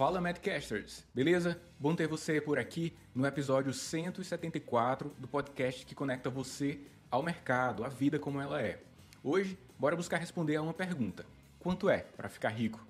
[0.00, 1.60] Fala Madcasters, beleza?
[1.78, 6.80] Bom ter você por aqui no episódio 174 do podcast que conecta você
[7.10, 8.82] ao mercado, à vida como ela é.
[9.22, 11.26] Hoje, bora buscar responder a uma pergunta:
[11.58, 12.82] quanto é para ficar rico?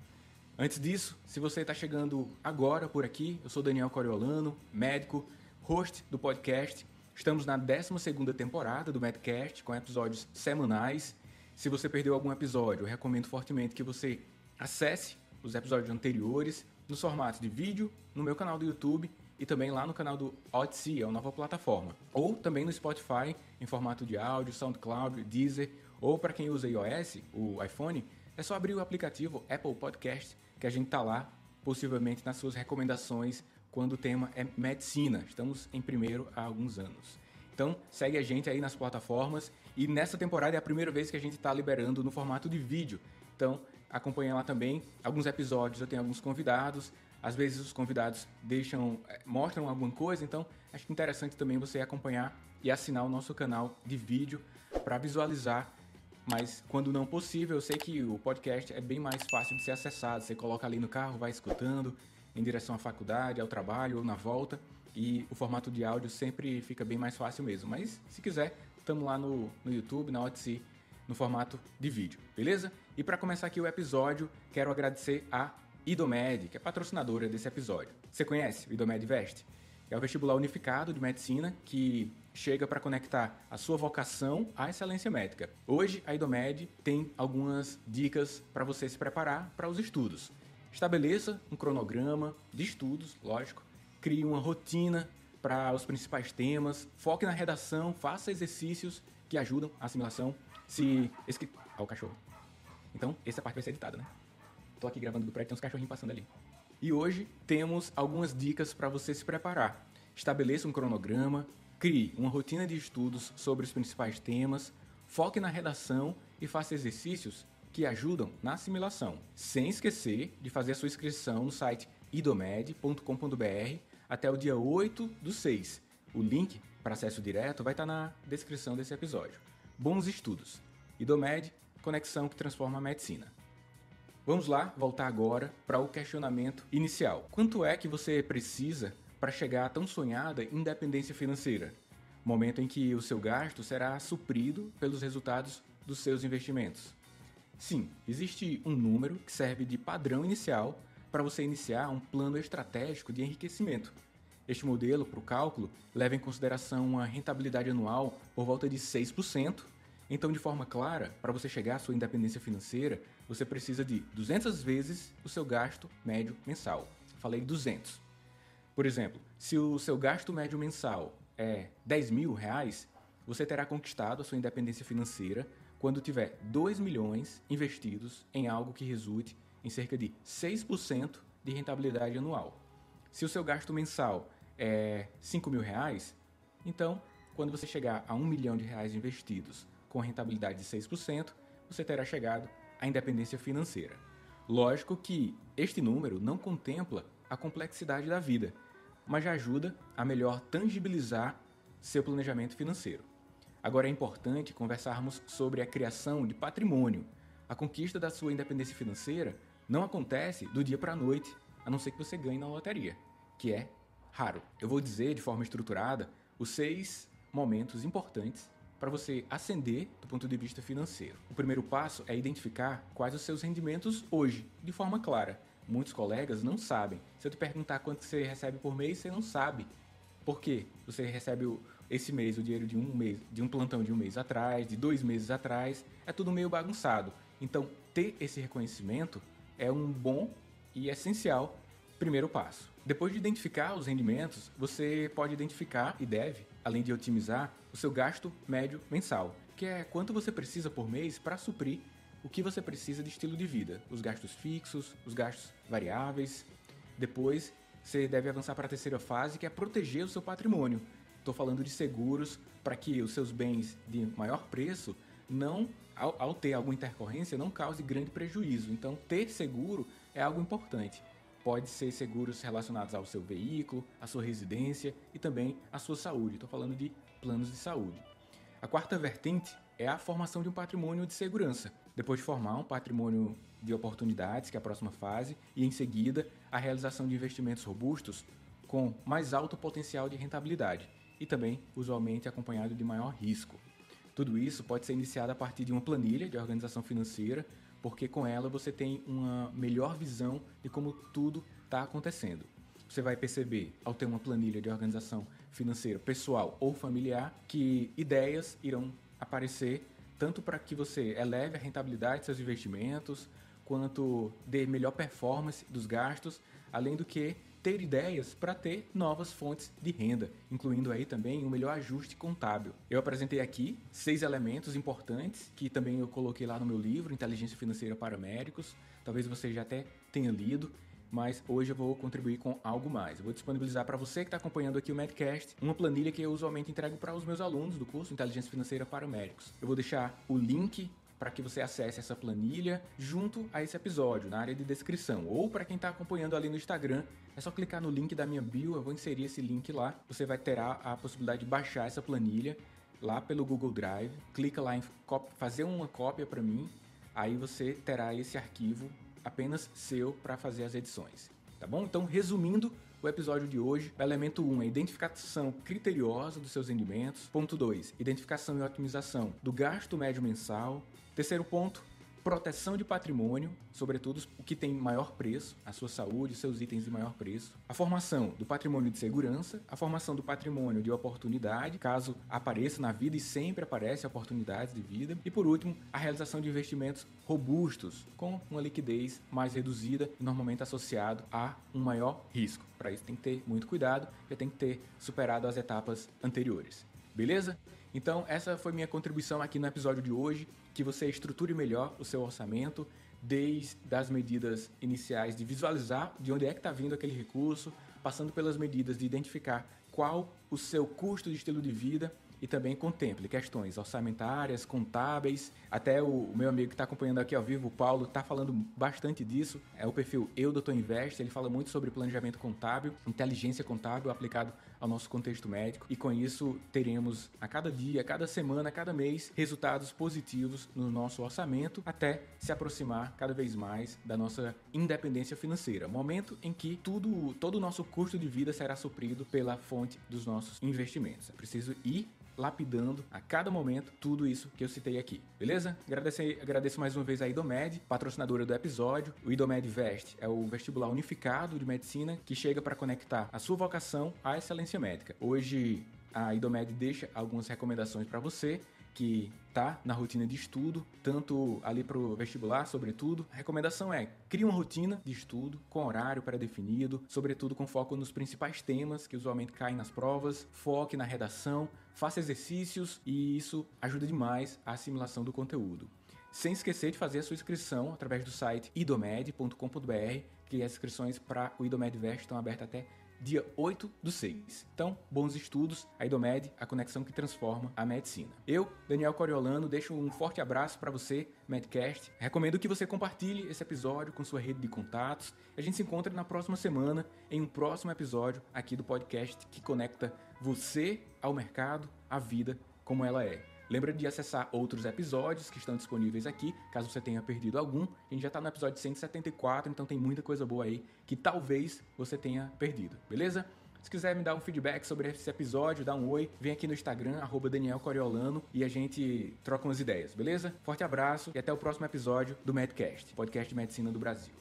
[0.57, 5.29] Antes disso, se você está chegando agora por aqui, eu sou Daniel Coriolano, médico,
[5.63, 6.87] host do podcast.
[7.13, 7.93] Estamos na 12
[8.37, 11.13] temporada do Madcast, com episódios semanais.
[11.57, 14.21] Se você perdeu algum episódio, eu recomendo fortemente que você
[14.57, 19.09] acesse os episódios anteriores no formato de vídeo no meu canal do YouTube
[19.39, 21.95] e também lá no canal do Odyssey, é uma nova plataforma.
[22.13, 27.17] Ou também no Spotify em formato de áudio, SoundCloud, Deezer, ou para quem usa iOS,
[27.33, 28.05] o iPhone,
[28.37, 31.27] é só abrir o aplicativo Apple Podcast que a gente tá lá,
[31.63, 35.25] possivelmente nas suas recomendações quando o tema é medicina.
[35.27, 37.19] Estamos em primeiro há alguns anos.
[37.51, 41.17] Então, segue a gente aí nas plataformas e nessa temporada é a primeira vez que
[41.17, 42.99] a gente está liberando no formato de vídeo.
[43.35, 43.59] Então,
[43.91, 44.81] acompanha lá também.
[45.03, 46.91] Alguns episódios eu tenho alguns convidados.
[47.21, 52.35] Às vezes os convidados deixam, eh, mostram alguma coisa, então acho interessante também você acompanhar
[52.63, 54.41] e assinar o nosso canal de vídeo
[54.83, 55.71] para visualizar.
[56.25, 59.71] Mas quando não possível, eu sei que o podcast é bem mais fácil de ser
[59.71, 60.23] acessado.
[60.23, 61.95] Você coloca ali no carro, vai escutando
[62.35, 64.59] em direção à faculdade, ao trabalho ou na volta.
[64.95, 67.69] E o formato de áudio sempre fica bem mais fácil mesmo.
[67.69, 70.61] Mas se quiser, estamos lá no, no YouTube, na Odyssey,
[71.11, 72.71] no formato de vídeo, beleza?
[72.97, 75.51] E para começar aqui o episódio, quero agradecer a
[75.85, 77.93] Idomed, que é patrocinadora desse episódio.
[78.09, 79.45] Você conhece o Idomed Veste?
[79.89, 85.11] É o vestibular unificado de medicina que chega para conectar a sua vocação à excelência
[85.11, 85.49] médica.
[85.67, 90.31] Hoje, a Idomed tem algumas dicas para você se preparar para os estudos.
[90.71, 93.65] Estabeleça um cronograma de estudos, lógico.
[93.99, 95.09] Crie uma rotina
[95.41, 96.87] para os principais temas.
[96.95, 100.35] Foque na redação, faça exercícios que ajudam a assimilação
[100.67, 101.09] se.
[101.25, 101.49] Esse.
[101.77, 102.13] Ó, o cachorro.
[102.93, 104.05] Então, essa parte vai ser editada, né?
[104.77, 106.27] Tô aqui gravando do prédio, tem uns cachorrinhos passando ali.
[106.81, 109.87] E hoje temos algumas dicas para você se preparar.
[110.13, 111.47] Estabeleça um cronograma,
[111.79, 114.73] crie uma rotina de estudos sobre os principais temas,
[115.07, 120.75] foque na redação e faça exercícios que ajudam na assimilação, sem esquecer de fazer a
[120.75, 123.77] sua inscrição no site idomed.com.br
[124.09, 125.81] até o dia 8 do 6.
[126.13, 129.39] O link para acesso direto vai estar na descrição desse episódio.
[129.77, 130.61] Bons estudos.
[130.99, 133.31] IDOMED, conexão que transforma a medicina.
[134.25, 137.27] Vamos lá, voltar agora para o questionamento inicial.
[137.31, 141.73] Quanto é que você precisa para chegar à tão sonhada independência financeira?
[142.23, 146.93] Momento em que o seu gasto será suprido pelos resultados dos seus investimentos.
[147.57, 150.79] Sim, existe um número que serve de padrão inicial
[151.11, 153.91] para você iniciar um plano estratégico de enriquecimento.
[154.47, 159.61] Este modelo, para o cálculo, leva em consideração uma rentabilidade anual por volta de 6%.
[160.09, 164.61] Então, de forma clara, para você chegar à sua independência financeira, você precisa de 200
[164.61, 166.87] vezes o seu gasto médio mensal.
[167.19, 168.01] Falei 200.
[168.75, 172.87] Por exemplo, se o seu gasto médio mensal é 10 mil reais,
[173.25, 175.47] você terá conquistado a sua independência financeira
[175.79, 182.17] quando tiver 2 milhões investidos em algo que resulte em cerca de 6% de rentabilidade
[182.17, 182.60] anual.
[183.11, 186.15] Se o seu gasto mensal é 5 mil reais,
[186.65, 187.01] então,
[187.35, 191.33] quando você chegar a 1 milhão de reais investidos com rentabilidade de 6%,
[191.69, 193.95] você terá chegado à independência financeira.
[194.47, 198.53] Lógico que este número não contempla a complexidade da vida,
[199.05, 201.39] mas já ajuda a melhor tangibilizar
[201.81, 203.03] seu planejamento financeiro.
[203.61, 207.05] Agora é importante conversarmos sobre a criação de patrimônio.
[207.47, 209.35] A conquista da sua independência financeira
[209.67, 211.35] não acontece do dia para a noite,
[211.65, 212.95] a não ser que você ganhe na loteria,
[213.37, 213.67] que é
[214.11, 214.41] raro.
[214.59, 218.49] Eu vou dizer de forma estruturada os seis momentos importantes
[218.79, 221.15] para você ascender do ponto de vista financeiro.
[221.29, 225.39] O primeiro passo é identificar quais os seus rendimentos hoje, de forma clara.
[225.67, 226.99] Muitos colegas não sabem.
[227.19, 229.67] Se eu te perguntar quanto você recebe por mês, você não sabe.
[230.25, 230.65] Por quê?
[230.87, 231.45] Você recebe
[231.89, 234.75] esse mês o dinheiro de um mês, de um plantão de um mês atrás, de
[234.75, 237.13] dois meses atrás, é tudo meio bagunçado.
[237.39, 239.21] Então, ter esse reconhecimento
[239.57, 240.33] é um bom
[240.73, 241.57] e essencial
[241.99, 242.71] primeiro passo.
[242.85, 247.91] Depois de identificar os rendimentos, você pode identificar e deve, além de otimizar, o seu
[247.91, 251.79] gasto médio mensal, que é quanto você precisa por mês para suprir
[252.23, 256.45] o que você precisa de estilo de vida, os gastos fixos, os gastos variáveis.
[256.97, 257.53] Depois,
[257.83, 260.81] você deve avançar para a terceira fase, que é proteger o seu patrimônio.
[261.19, 264.95] Estou falando de seguros para que os seus bens de maior preço
[265.29, 268.71] não, ao, ao, ter alguma intercorrência, não cause grande prejuízo.
[268.71, 271.01] Então, ter seguro é algo importante
[271.43, 276.35] pode ser seguros relacionados ao seu veículo, à sua residência e também à sua saúde.
[276.35, 276.91] Estou falando de
[277.21, 278.01] planos de saúde.
[278.61, 281.71] A quarta vertente é a formação de um patrimônio de segurança.
[281.95, 286.27] Depois de formar um patrimônio de oportunidades, que é a próxima fase, e em seguida
[286.51, 288.23] a realização de investimentos robustos
[288.67, 290.87] com mais alto potencial de rentabilidade
[291.19, 293.59] e também, usualmente, acompanhado de maior risco.
[294.15, 297.45] Tudo isso pode ser iniciado a partir de uma planilha de organização financeira,
[297.81, 302.45] porque com ela você tem uma melhor visão de como tudo está acontecendo.
[302.87, 308.57] Você vai perceber, ao ter uma planilha de organização financeira pessoal ou familiar, que ideias
[308.61, 309.87] irão aparecer
[310.19, 313.27] tanto para que você eleve a rentabilidade de seus investimentos,
[313.65, 316.39] quanto dê melhor performance dos gastos,
[316.71, 321.49] além do que ter ideias para ter novas fontes de renda, incluindo aí também um
[321.49, 322.73] melhor ajuste contábil.
[322.89, 327.57] Eu apresentei aqui seis elementos importantes que também eu coloquei lá no meu livro Inteligência
[327.57, 328.75] Financeira para Médicos.
[329.05, 330.71] Talvez você já até tenha lido
[331.11, 333.19] mas hoje eu vou contribuir com algo mais.
[333.19, 336.31] Eu vou disponibilizar para você que está acompanhando aqui o Medcast uma planilha que eu
[336.31, 339.53] usualmente entrego para os meus alunos do curso Inteligência Financeira para Médicos.
[339.61, 340.89] Eu vou deixar o link
[341.21, 345.27] para que você acesse essa planilha junto a esse episódio, na área de descrição.
[345.27, 347.03] Ou para quem está acompanhando ali no Instagram,
[347.37, 349.93] é só clicar no link da minha bio, eu vou inserir esse link lá.
[350.07, 352.57] Você vai ter a possibilidade de baixar essa planilha
[352.99, 354.11] lá pelo Google Drive.
[354.33, 354.81] Clica lá em
[355.37, 356.67] fazer uma cópia para mim,
[357.13, 358.89] aí você terá esse arquivo
[359.23, 361.29] apenas seu para fazer as edições.
[361.61, 361.83] Tá bom?
[361.83, 362.73] Então, resumindo,
[363.03, 367.27] o episódio de hoje, elemento 1 é identificação criteriosa dos seus rendimentos.
[367.27, 370.81] Ponto 2, identificação e otimização do gasto médio mensal.
[371.15, 371.83] Terceiro ponto,
[372.23, 376.91] proteção de patrimônio, sobretudo o que tem maior preço, a sua saúde, seus itens de
[376.91, 382.15] maior preço, a formação do patrimônio de segurança, a formação do patrimônio de oportunidade, caso
[382.29, 386.49] apareça na vida e sempre aparece oportunidades de vida, e por último, a realização de
[386.49, 392.65] investimentos robustos com uma liquidez mais reduzida e normalmente associado a um maior risco.
[392.77, 396.85] Para isso tem que ter muito cuidado, e tem que ter superado as etapas anteriores.
[397.13, 397.57] Beleza?
[397.93, 402.05] Então, essa foi minha contribuição aqui no episódio de hoje, que você estruture melhor o
[402.05, 402.87] seu orçamento,
[403.21, 407.71] desde as medidas iniciais de visualizar de onde é que está vindo aquele recurso,
[408.01, 412.75] passando pelas medidas de identificar qual o seu custo de estilo de vida e também
[412.75, 415.51] contemple questões orçamentárias, contábeis.
[415.69, 419.23] Até o meu amigo que está acompanhando aqui ao vivo, o Paulo, está falando bastante
[419.23, 419.61] disso.
[419.77, 421.21] É o perfil Eu Doutor Invest.
[421.21, 425.85] Ele fala muito sobre planejamento contábil, inteligência contábil aplicado ao nosso contexto médico.
[425.87, 430.67] E com isso teremos a cada dia, a cada semana, a cada mês resultados positivos
[430.75, 435.87] no nosso orçamento até se aproximar cada vez mais da nossa independência financeira.
[435.87, 440.25] Momento em que tudo, todo o nosso custo de vida será suprido pela fonte dos
[440.41, 441.29] nossos investimentos.
[441.29, 445.77] É preciso ir lapidando a cada momento tudo isso que eu citei aqui, beleza?
[445.85, 449.13] Agradeço, agradeço mais uma vez a Idomed, patrocinadora do episódio.
[449.23, 453.55] O Idomed Vest é o vestibular unificado de medicina que chega para conectar a sua
[453.55, 455.15] vocação à excelência médica.
[455.19, 458.59] Hoje a Idomed deixa algumas recomendações para você
[458.93, 463.25] que tá na rotina de estudo, tanto ali para o vestibular, sobretudo.
[463.31, 468.11] A recomendação é crie uma rotina de estudo com horário pré-definido, sobretudo com foco nos
[468.11, 474.07] principais temas que usualmente caem nas provas, foque na redação, faça exercícios e isso ajuda
[474.07, 475.89] demais a assimilação do conteúdo.
[476.31, 481.53] Sem esquecer de fazer a sua inscrição através do site idomed.com.br, que as inscrições para
[481.59, 482.85] o Idomed Vest estão abertas até
[483.21, 484.65] dia 8 do 6.
[484.73, 488.31] Então, bons estudos, a Idomed, a conexão que transforma a medicina.
[488.47, 492.11] Eu, Daniel Coriolano, deixo um forte abraço para você, Medcast.
[492.17, 495.33] Recomendo que você compartilhe esse episódio com sua rede de contatos.
[495.55, 499.61] A gente se encontra na próxima semana em um próximo episódio aqui do podcast que
[499.61, 503.50] conecta você ao mercado, à vida como ela é.
[503.71, 507.83] Lembra de acessar outros episódios que estão disponíveis aqui, caso você tenha perdido algum.
[507.83, 511.81] A gente já está no episódio 174, então tem muita coisa boa aí que talvez
[511.97, 513.45] você tenha perdido, beleza?
[513.81, 516.73] Se quiser me dar um feedback sobre esse episódio, dá um oi, vem aqui no
[516.73, 520.53] Instagram, arroba Daniel Coriolano, e a gente troca umas ideias, beleza?
[520.63, 524.33] Forte abraço e até o próximo episódio do Medcast, podcast de medicina do Brasil.